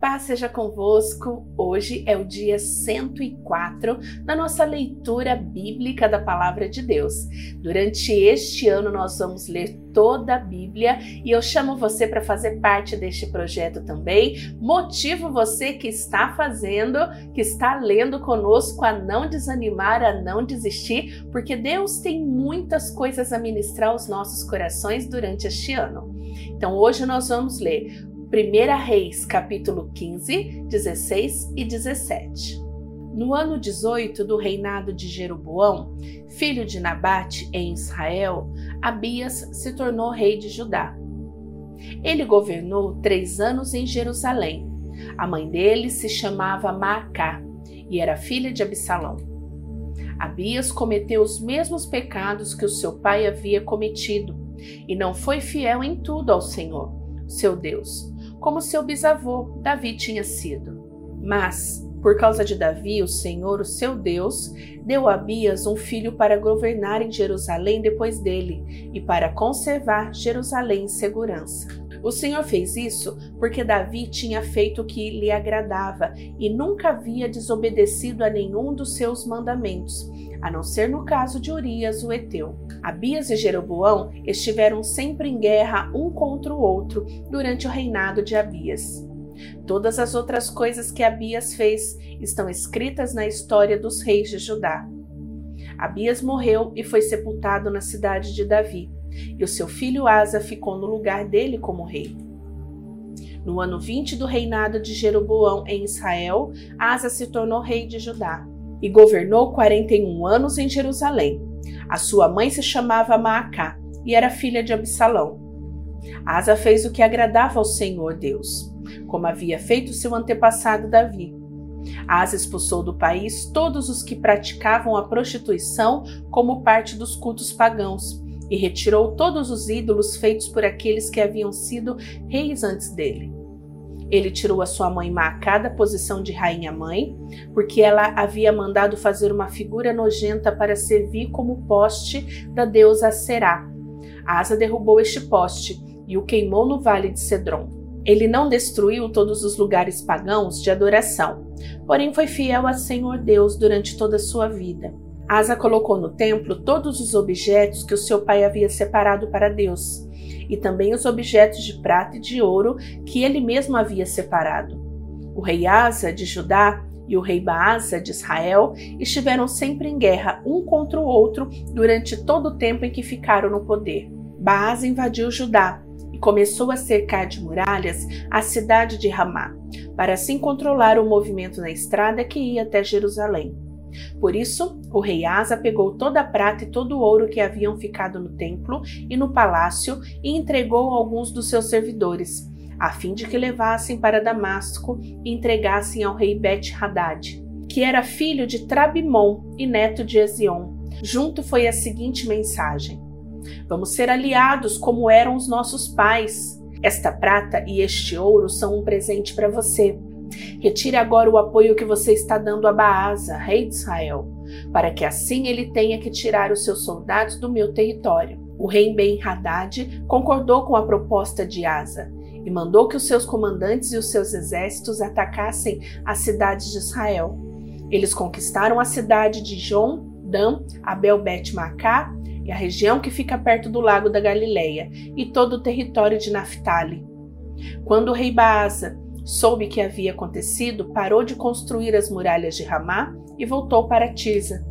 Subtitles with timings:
[0.00, 1.46] Paz seja convosco.
[1.56, 7.14] Hoje é o dia 104 da nossa leitura bíblica da Palavra de Deus.
[7.62, 12.60] Durante este ano, nós vamos ler toda a Bíblia e eu chamo você para fazer
[12.60, 14.54] parte deste projeto também.
[14.60, 16.98] Motivo você que está fazendo,
[17.32, 23.32] que está lendo conosco a não desanimar, a não desistir, porque Deus tem muitas coisas
[23.32, 26.14] a ministrar aos nossos corações durante este ano.
[26.50, 32.60] Então, hoje nós vamos ler 1 Reis, capítulo 15, 16 e 17.
[33.14, 35.96] No ano 18 do reinado de Jeroboão,
[36.30, 38.52] filho de Nabate em Israel,
[38.82, 40.96] Abias se tornou rei de Judá.
[42.02, 44.68] Ele governou três anos em Jerusalém.
[45.16, 47.40] A mãe dele se chamava Maacá
[47.88, 49.18] e era filha de Absalão.
[50.18, 54.36] Abias cometeu os mesmos pecados que o seu pai havia cometido
[54.88, 56.92] e não foi fiel em tudo ao Senhor,
[57.28, 58.12] seu Deus,
[58.46, 61.18] como seu bisavô Davi tinha sido.
[61.20, 64.52] Mas, por causa de Davi, o Senhor, o seu Deus,
[64.84, 70.84] deu a Abias um filho para governar em Jerusalém depois dele e para conservar Jerusalém
[70.84, 71.66] em segurança.
[72.02, 77.28] O Senhor fez isso porque Davi tinha feito o que lhe agradava e nunca havia
[77.28, 80.10] desobedecido a nenhum dos seus mandamentos,
[80.42, 82.56] a não ser no caso de Urias, o Eteu.
[82.82, 88.36] Abias e Jeroboão estiveram sempre em guerra um contra o outro durante o reinado de
[88.36, 89.06] Abias.
[89.66, 94.88] Todas as outras coisas que Abias fez estão escritas na história dos reis de Judá.
[95.78, 98.90] Abias morreu e foi sepultado na cidade de Davi,
[99.38, 102.16] e o seu filho Asa ficou no lugar dele como rei.
[103.44, 108.44] No ano 20 do reinado de Jeroboão em Israel, Asa se tornou rei de Judá
[108.82, 111.40] e governou 41 anos em Jerusalém.
[111.88, 115.38] A sua mãe se chamava Maacá e era filha de Absalão.
[116.24, 118.72] Asa fez o que agradava ao Senhor Deus,
[119.06, 121.34] como havia feito seu antepassado Davi.
[122.08, 128.25] Asa expulsou do país todos os que praticavam a prostituição como parte dos cultos pagãos
[128.50, 131.96] e retirou todos os ídolos feitos por aqueles que haviam sido
[132.28, 133.32] reis antes dele.
[134.10, 137.16] Ele tirou a sua mãe Maacá da posição de rainha-mãe,
[137.52, 143.68] porque ela havia mandado fazer uma figura nojenta para servir como poste da deusa Será.
[144.24, 147.68] Asa derrubou este poste e o queimou no vale de Cedron.
[148.04, 151.52] Ele não destruiu todos os lugares pagãos de adoração,
[151.84, 154.94] porém foi fiel a Senhor Deus durante toda a sua vida.
[155.28, 160.06] Asa colocou no templo todos os objetos que o seu pai havia separado para Deus,
[160.48, 164.80] e também os objetos de prata e de ouro que ele mesmo havia separado.
[165.34, 170.42] O rei Asa de Judá e o rei Baasa de Israel estiveram sempre em guerra
[170.44, 174.08] um contra o outro durante todo o tempo em que ficaram no poder.
[174.38, 175.82] Baasa invadiu Judá
[176.12, 179.54] e começou a cercar de muralhas a cidade de Ramá,
[179.96, 183.65] para assim controlar o movimento na estrada que ia até Jerusalém.
[184.20, 187.76] Por isso, o rei Asa pegou toda a prata e todo o ouro que haviam
[187.76, 193.26] ficado no templo e no palácio e entregou alguns dos seus servidores, a fim de
[193.26, 199.66] que levassem para Damasco e entregassem ao rei Bet-Hadad, que era filho de Trabimon e
[199.66, 200.74] neto de Ezion.
[201.02, 203.00] Junto foi a seguinte mensagem:
[203.68, 206.60] Vamos ser aliados como eram os nossos pais.
[206.82, 209.98] Esta prata e este ouro são um presente para você.
[210.60, 214.26] Retire agora o apoio que você está dando a Baasa, rei de Israel,
[214.72, 218.40] para que assim ele tenha que tirar os seus soldados do meu território.
[218.58, 222.10] O rei Ben-Hadad concordou com a proposta de Asa
[222.44, 227.38] e mandou que os seus comandantes e os seus exércitos atacassem as cidades de Israel.
[227.90, 232.12] Eles conquistaram a cidade de Jon, Dan, Abel-Bet-Macá
[232.44, 236.30] e a região que fica perto do lago da Galileia e todo o território de
[236.30, 237.04] Naphtali.
[237.84, 243.12] Quando o rei Baasa soube que havia acontecido, parou de construir as muralhas de Ramá
[243.36, 244.64] e voltou para Tisa.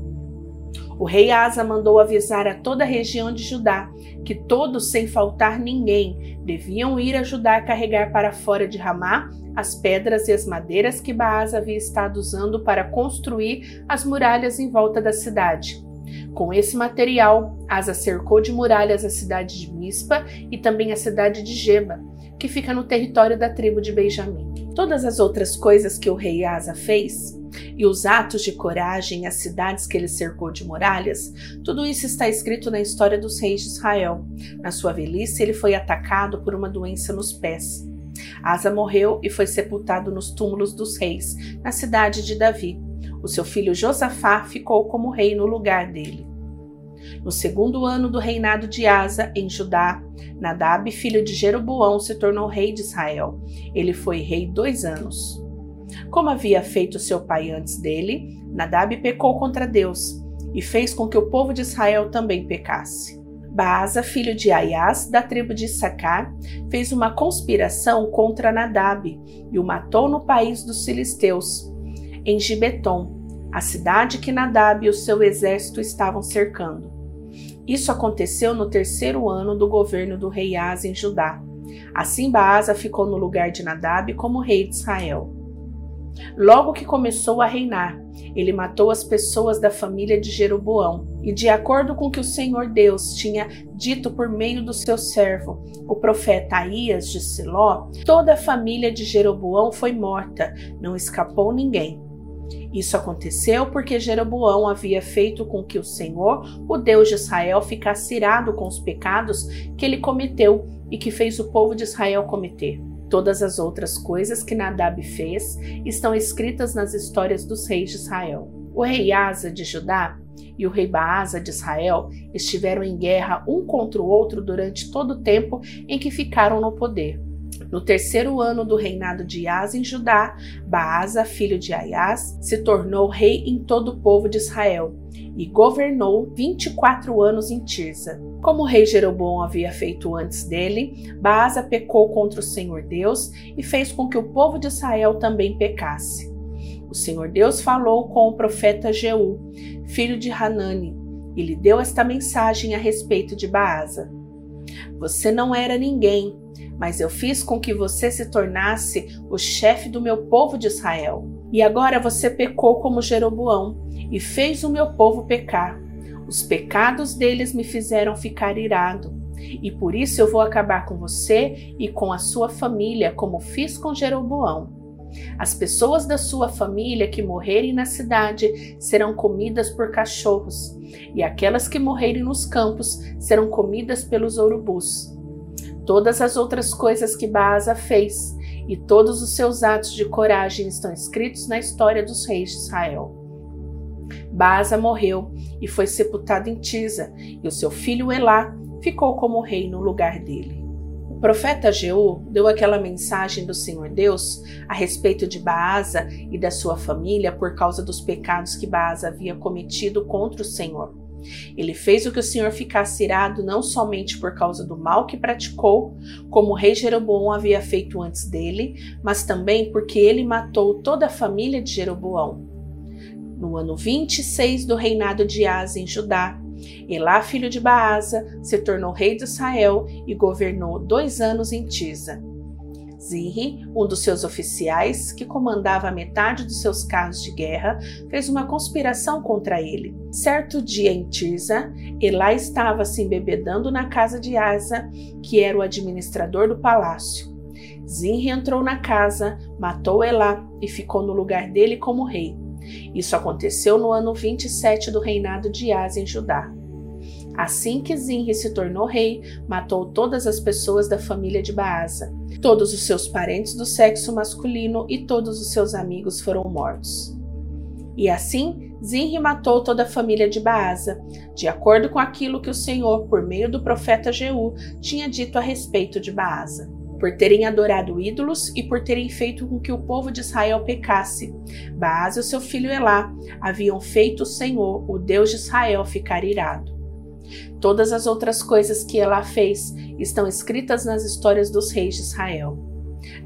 [0.98, 3.92] O rei Asa mandou avisar a toda a região de Judá
[4.24, 9.76] que todos, sem faltar ninguém, deviam ir ajudar a carregar para fora de Ramá as
[9.76, 15.02] pedras e as madeiras que Baás havia estado usando para construir as muralhas em volta
[15.02, 15.85] da cidade.
[16.34, 21.44] Com esse material, Asa cercou de muralhas a cidade de Mispa e também a cidade
[21.44, 22.00] de Geba,
[22.40, 24.54] que fica no território da tribo de Benjamim.
[24.76, 27.34] Todas as outras coisas que o rei Asa fez,
[27.78, 32.28] e os atos de coragem as cidades que ele cercou de muralhas, tudo isso está
[32.28, 34.26] escrito na história dos reis de Israel.
[34.62, 37.86] Na sua velhice, ele foi atacado por uma doença nos pés.
[38.44, 42.80] Asa morreu e foi sepultado nos túmulos dos reis, na cidade de Davi.
[43.22, 46.28] O seu filho Josafá ficou como rei no lugar dele.
[47.24, 50.02] No segundo ano do reinado de Asa em Judá,
[50.40, 53.40] Nadab, filho de Jeroboão, se tornou rei de Israel.
[53.74, 55.44] Ele foi rei dois anos.
[56.10, 60.22] Como havia feito seu pai antes dele, Nadab pecou contra Deus
[60.54, 63.24] e fez com que o povo de Israel também pecasse.
[63.52, 66.34] Baasa, filho de Aias, da tribo de Sacar,
[66.70, 69.18] fez uma conspiração contra Nadab
[69.52, 71.74] e o matou no país dos filisteus,
[72.26, 76.92] em Gibeton, a cidade que Nadab e o seu exército estavam cercando.
[77.68, 81.42] Isso aconteceu no terceiro ano do governo do rei Asa em Judá.
[81.94, 85.34] Assim Baasa ficou no lugar de Nadab como rei de Israel.
[86.38, 88.00] Logo que começou a reinar,
[88.36, 92.24] ele matou as pessoas da família de Jeroboão, e de acordo com o que o
[92.24, 98.34] Senhor Deus tinha dito por meio do seu servo, o profeta Aías de Siló, toda
[98.34, 102.05] a família de Jeroboão foi morta, não escapou ninguém.
[102.76, 108.14] Isso aconteceu porque Jeroboão havia feito com que o Senhor, o Deus de Israel, ficasse
[108.14, 112.82] irado com os pecados que ele cometeu e que fez o povo de Israel cometer.
[113.10, 118.52] Todas as outras coisas que Nadab fez estão escritas nas histórias dos reis de Israel.
[118.74, 120.20] O rei Asa de Judá
[120.58, 125.12] e o rei Baasa de Israel estiveram em guerra um contra o outro durante todo
[125.12, 127.25] o tempo em que ficaram no poder.
[127.72, 130.36] No terceiro ano do reinado de Asa em Judá,
[130.68, 134.96] Baasa, filho de Aias, se tornou rei em todo o povo de Israel
[135.38, 138.22] e governou 24 anos em Tirza.
[138.42, 143.64] Como o rei Jeroboão havia feito antes dele, Baasa pecou contra o Senhor Deus e
[143.64, 146.34] fez com que o povo de Israel também pecasse.
[146.90, 149.52] O Senhor Deus falou com o profeta Jeú,
[149.88, 150.96] filho de Hanani,
[151.36, 154.10] e lhe deu esta mensagem a respeito de Baasa.
[154.98, 156.38] Você não era ninguém,
[156.78, 161.28] mas eu fiz com que você se tornasse o chefe do meu povo de Israel.
[161.52, 165.82] E agora você pecou como Jeroboão e fez o meu povo pecar.
[166.28, 169.14] Os pecados deles me fizeram ficar irado.
[169.38, 173.78] E por isso eu vou acabar com você e com a sua família, como fiz
[173.78, 174.74] com Jeroboão.
[175.38, 180.78] As pessoas da sua família que morrerem na cidade serão comidas por cachorros,
[181.14, 185.15] e aquelas que morrerem nos campos serão comidas pelos urubus
[185.86, 188.36] todas as outras coisas que Baasa fez
[188.68, 193.16] e todos os seus atos de coragem estão escritos na história dos reis de Israel.
[194.32, 199.70] Baasa morreu e foi sepultado em Tisa, e o seu filho Elá ficou como rei
[199.70, 200.64] no lugar dele.
[201.10, 206.52] O profeta Jeú deu aquela mensagem do Senhor Deus a respeito de Baasa e da
[206.52, 211.05] sua família por causa dos pecados que Baasa havia cometido contra o Senhor.
[211.58, 215.18] Ele fez o que o Senhor ficasse irado não somente por causa do mal que
[215.18, 215.98] praticou,
[216.30, 221.10] como o rei Jeroboão havia feito antes dele, mas também porque ele matou toda a
[221.10, 222.46] família de Jeroboão.
[223.38, 226.40] No ano 26 do reinado de Asa em Judá,
[226.88, 232.24] Elá, filho de Baasa, se tornou rei de Israel e governou dois anos em Tisa.
[233.02, 237.78] Zinri, um dos seus oficiais, que comandava metade dos seus carros de guerra,
[238.10, 239.96] fez uma conspiração contra ele.
[240.12, 244.90] Certo dia em Tirza, Elá estava se embebedando na casa de Asa,
[245.24, 247.36] que era o administrador do palácio.
[247.88, 252.36] Zinri entrou na casa, matou Elá e ficou no lugar dele como rei.
[252.94, 256.52] Isso aconteceu no ano 27 do reinado de Asa em Judá.
[257.38, 262.14] Assim que Zinri se tornou rei, matou todas as pessoas da família de Baasa.
[262.42, 267.16] Todos os seus parentes do sexo masculino e todos os seus amigos foram mortos.
[267.98, 271.02] E assim, Zinri matou toda a família de Baasa,
[271.34, 275.42] de acordo com aquilo que o Senhor, por meio do profeta Jeú, tinha dito a
[275.42, 276.70] respeito de Baasa.
[277.00, 281.34] Por terem adorado ídolos e por terem feito com que o povo de Israel pecasse,
[281.74, 286.75] Baasa e seu filho Elá haviam feito o Senhor, o Deus de Israel, ficar irado.
[287.60, 292.58] Todas as outras coisas que ela fez estão escritas nas histórias dos reis de Israel.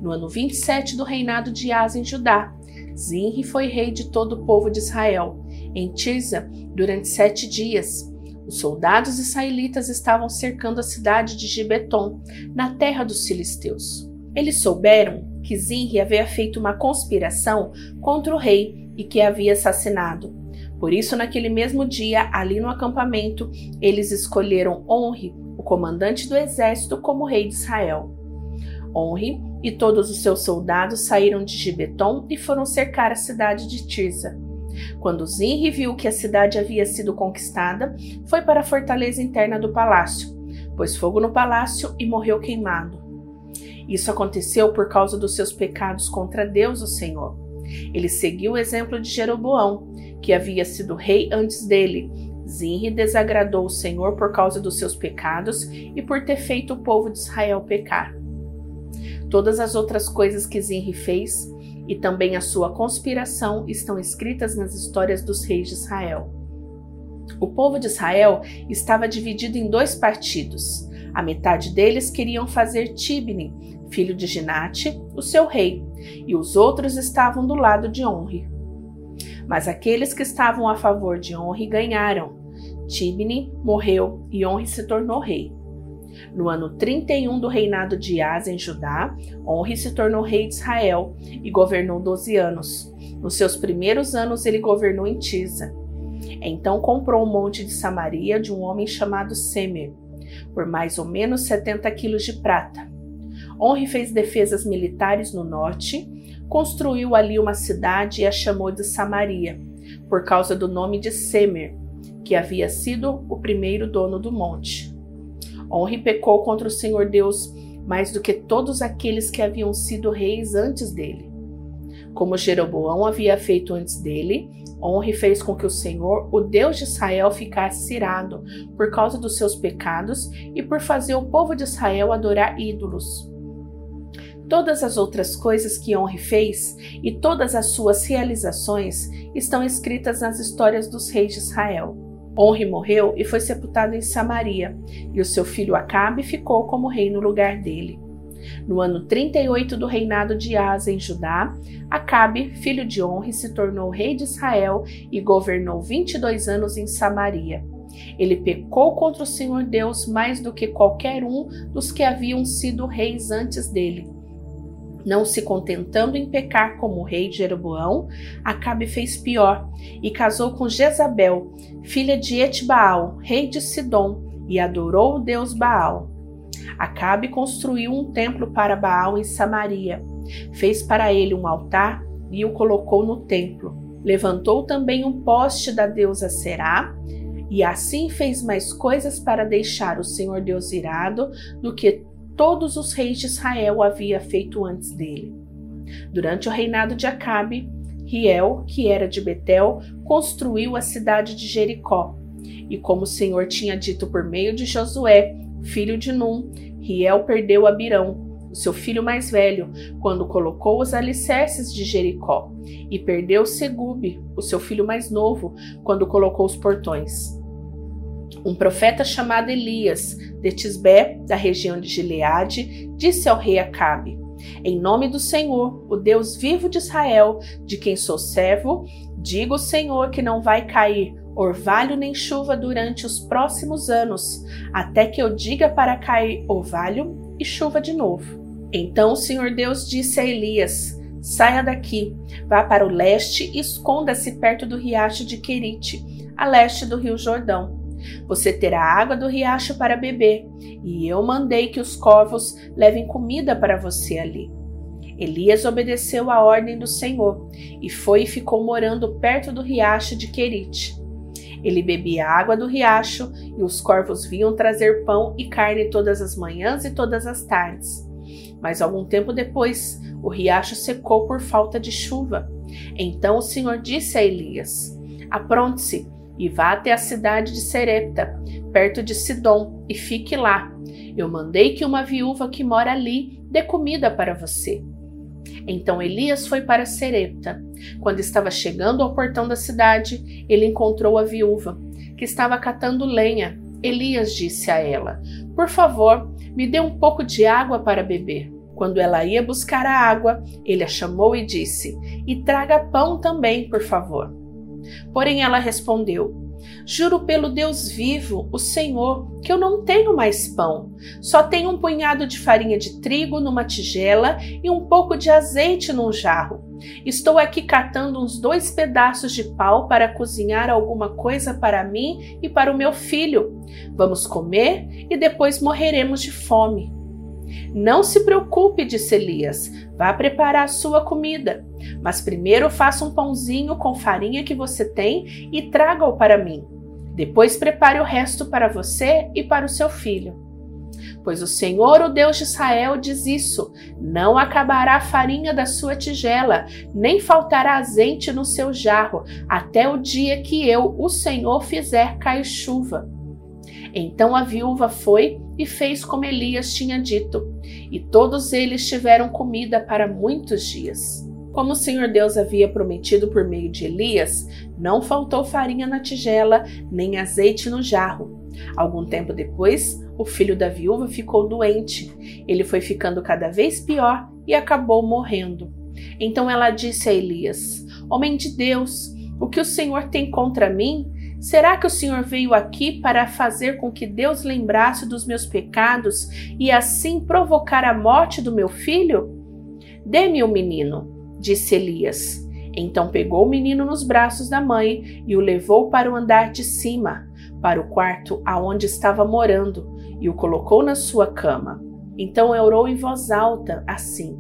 [0.01, 2.53] No ano 27 do reinado de Asa em Judá,
[2.98, 5.46] Zinri foi rei de todo o povo de Israel.
[5.74, 8.10] Em Tirza, durante sete dias,
[8.46, 12.22] os soldados israelitas estavam cercando a cidade de Gibeton,
[12.53, 14.10] na terra dos filisteus.
[14.36, 20.38] Eles souberam que Zinri havia feito uma conspiração contra o rei e que havia assassinado.
[20.79, 27.01] Por isso, naquele mesmo dia, ali no acampamento, eles escolheram Onre, o comandante do exército,
[27.01, 28.15] como rei de Israel.
[28.95, 33.86] Onre e todos os seus soldados saíram de Gibeton e foram cercar a cidade de
[33.86, 34.39] Tirza.
[35.00, 37.95] Quando Zinri viu que a cidade havia sido conquistada,
[38.25, 40.29] foi para a fortaleza interna do palácio,
[40.77, 42.98] pôs fogo no palácio e morreu queimado.
[43.88, 47.38] Isso aconteceu por causa dos seus pecados contra Deus, o Senhor.
[47.93, 49.91] Ele seguiu o exemplo de Jeroboão,
[50.22, 52.12] que havia sido rei antes dele.
[52.48, 57.10] Zinri desagradou o Senhor por causa dos seus pecados e por ter feito o povo
[57.10, 58.16] de Israel pecar.
[59.30, 61.48] Todas as outras coisas que Zinri fez
[61.88, 66.34] e também a sua conspiração estão escritas nas histórias dos reis de Israel.
[67.40, 70.90] O povo de Israel estava dividido em dois partidos.
[71.14, 73.54] A metade deles queriam fazer Tibni,
[73.90, 75.84] filho de Ginate, o seu rei,
[76.28, 78.48] e os outros estavam do lado de Honre.
[79.50, 82.38] Mas aqueles que estavam a favor de Honre ganharam.
[82.88, 85.51] Tibni morreu e Honre se tornou rei.
[86.36, 89.15] No ano 31 do reinado de Asa em Judá,
[89.46, 92.94] Honre se tornou rei de Israel e governou 12 anos.
[93.20, 95.74] Nos seus primeiros anos ele governou em Tisa.
[96.41, 99.91] Então comprou um monte de Samaria de um homem chamado Semer,
[100.53, 102.88] por mais ou menos 70 quilos de prata.
[103.60, 106.08] Honre fez defesas militares no norte,
[106.50, 109.62] construiu ali uma cidade e a chamou de Samaria,
[110.10, 111.75] por causa do nome de Semer,
[112.25, 114.94] que havia sido o primeiro dono do monte.
[115.72, 117.53] Honre pecou contra o Senhor Deus
[117.86, 121.29] mais do que todos aqueles que haviam sido reis antes dele.
[122.13, 124.50] Como Jeroboão havia feito antes dele,
[124.82, 128.44] Honre fez com que o Senhor, o Deus de Israel, ficasse irado
[128.75, 133.28] por causa dos seus pecados e por fazer o povo de Israel adorar ídolos.
[134.50, 140.39] Todas as outras coisas que Honre fez e todas as suas realizações estão escritas nas
[140.39, 141.96] histórias dos reis de Israel.
[142.38, 144.75] Honre morreu e foi sepultado em Samaria,
[145.13, 148.00] e o seu filho Acabe ficou como rei no lugar dele.
[148.68, 151.53] No ano 38 do reinado de Asa em Judá,
[151.91, 157.63] Acabe, filho de Honre, se tornou rei de Israel e governou 22 anos em Samaria.
[158.18, 162.88] Ele pecou contra o Senhor Deus mais do que qualquer um dos que haviam sido
[162.88, 164.19] reis antes dele
[165.10, 168.08] não se contentando em pecar como o rei Jeroboão,
[168.46, 169.68] Acabe fez pior
[170.04, 171.51] e casou com Jezabel,
[171.84, 176.12] filha de Etbaal, rei de Sidom, e adorou o deus Baal.
[176.78, 180.04] Acabe construiu um templo para Baal em Samaria,
[180.54, 184.00] fez para ele um altar e o colocou no templo.
[184.04, 186.96] Levantou também um poste da deusa Será,
[187.50, 192.04] e assim fez mais coisas para deixar o Senhor Deus irado do que
[192.39, 195.36] todos os reis de Israel havia feito antes dele.
[196.10, 197.69] Durante o reinado de Acabe,
[198.05, 202.17] Riel, que era de Betel, construiu a cidade de Jericó.
[202.69, 207.67] E como o Senhor tinha dito por meio de Josué, filho de Num, Riel perdeu
[207.67, 209.69] Abirão, o seu filho mais velho,
[210.00, 212.53] quando colocou os alicerces de Jericó,
[212.89, 217.38] e perdeu Segube, o seu filho mais novo, quando colocou os portões.
[218.46, 224.17] Um profeta chamado Elias, de Tisbé, da região de Gileade, disse ao rei Acabe:
[224.63, 228.86] Em nome do Senhor, o Deus vivo de Israel, de quem sou servo,
[229.17, 234.43] digo ao Senhor que não vai cair orvalho nem chuva durante os próximos anos,
[234.74, 238.39] até que eu diga para cair orvalho e chuva de novo.
[238.74, 242.15] Então o Senhor Deus disse a Elias: Saia daqui,
[242.48, 246.03] vá para o leste e esconda-se perto do riacho de Querite,
[246.36, 247.78] a leste do rio Jordão.
[248.27, 250.46] Você terá água do riacho para beber,
[250.84, 254.51] e eu mandei que os corvos levem comida para você ali.
[255.18, 257.50] Elias obedeceu à ordem do Senhor
[257.82, 260.96] e foi e ficou morando perto do riacho de Querite.
[261.62, 266.38] Ele bebia água do riacho e os corvos vinham trazer pão e carne todas as
[266.38, 268.08] manhãs e todas as tardes.
[268.62, 272.50] Mas algum tempo depois, o riacho secou por falta de chuva.
[272.98, 274.98] Então o Senhor disse a Elias:
[275.29, 276.08] Apronte-se
[276.39, 278.41] e vá até a cidade de Serepta,
[278.72, 280.72] perto de Sidom, e fique lá.
[281.17, 284.81] Eu mandei que uma viúva que mora ali dê comida para você.
[285.67, 287.62] Então Elias foi para Serepta.
[288.00, 291.77] Quando estava chegando ao portão da cidade, ele encontrou a viúva,
[292.17, 293.60] que estava catando lenha.
[293.84, 295.22] Elias disse a ela:
[295.55, 298.51] Por favor, me dê um pouco de água para beber.
[298.75, 303.69] Quando ela ia buscar a água, ele a chamou e disse: E traga pão também,
[303.69, 304.38] por favor.
[305.13, 306.50] Porém ela respondeu:
[306.86, 310.91] Juro pelo Deus vivo, o Senhor, que eu não tenho mais pão.
[311.22, 315.93] Só tenho um punhado de farinha de trigo numa tigela e um pouco de azeite
[315.93, 316.67] num jarro.
[317.05, 322.50] Estou aqui catando uns dois pedaços de pau para cozinhar alguma coisa para mim e
[322.50, 323.62] para o meu filho.
[323.96, 326.99] Vamos comer e depois morreremos de fome.
[327.74, 329.72] Não se preocupe, disse Elias.
[329.98, 331.65] Vá preparar a sua comida.
[332.01, 336.63] Mas primeiro faça um pãozinho com farinha que você tem e traga-o para mim.
[337.15, 340.50] Depois prepare o resto para você e para o seu filho.
[341.24, 345.96] Pois o Senhor, o Deus de Israel, diz isso: não acabará a farinha da sua
[345.96, 352.18] tigela, nem faltará azeite no seu jarro, até o dia que eu, o Senhor, fizer
[352.18, 353.10] cair chuva.
[353.93, 357.60] Então a viúva foi e fez como Elias tinha dito,
[357.91, 361.27] e todos eles tiveram comida para muitos dias.
[361.51, 366.63] Como o Senhor Deus havia prometido por meio de Elias, não faltou farinha na tigela,
[366.91, 368.48] nem azeite no jarro.
[368.77, 372.13] Algum tempo depois, o filho da viúva ficou doente.
[372.48, 375.74] Ele foi ficando cada vez pior e acabou morrendo.
[376.19, 381.12] Então ela disse a Elias: Homem de Deus, o que o Senhor tem contra mim?
[381.39, 386.27] Será que o Senhor veio aqui para fazer com que Deus lembrasse dos meus pecados
[386.60, 389.39] e assim provocar a morte do meu filho?
[390.05, 392.46] Dê-me o menino, disse Elias.
[392.75, 396.63] Então pegou o menino nos braços da mãe e o levou para o andar de
[396.63, 397.27] cima,
[397.62, 401.81] para o quarto aonde estava morando, e o colocou na sua cama.
[402.17, 404.38] Então orou em voz alta, assim: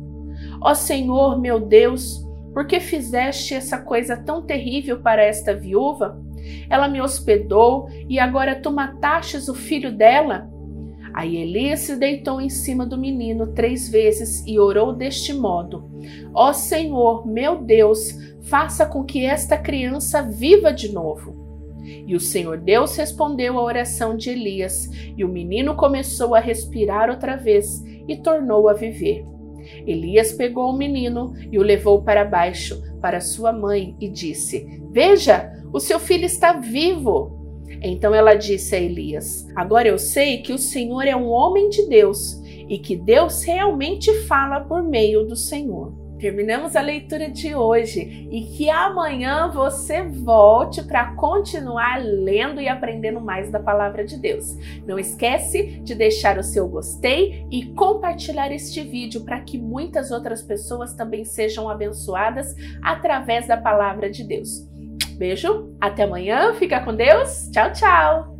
[0.61, 6.21] Ó Senhor, meu Deus, por que fizeste essa coisa tão terrível para esta viúva?
[6.69, 10.49] Ela me hospedou e agora tu matastes o filho dela?
[11.13, 15.89] Aí Elias se deitou em cima do menino três vezes e orou deste modo:
[16.33, 21.49] Ó Senhor, meu Deus, faça com que esta criança viva de novo.
[22.05, 27.09] E o Senhor Deus respondeu à oração de Elias, e o menino começou a respirar
[27.09, 29.25] outra vez e tornou a viver.
[29.85, 35.58] Elias pegou o menino e o levou para baixo, para sua mãe, e disse: Veja,
[35.71, 37.37] o seu filho está vivo.
[37.81, 41.87] Então ela disse a Elias: Agora eu sei que o Senhor é um homem de
[41.87, 46.09] Deus e que Deus realmente fala por meio do Senhor.
[46.19, 53.21] Terminamos a leitura de hoje e que amanhã você volte para continuar lendo e aprendendo
[53.21, 54.57] mais da palavra de Deus.
[54.85, 60.41] Não esquece de deixar o seu gostei e compartilhar este vídeo para que muitas outras
[60.41, 64.68] pessoas também sejam abençoadas através da palavra de Deus.
[65.19, 68.38] Beijo, até amanhã, fica com Deus, tchau, tchau!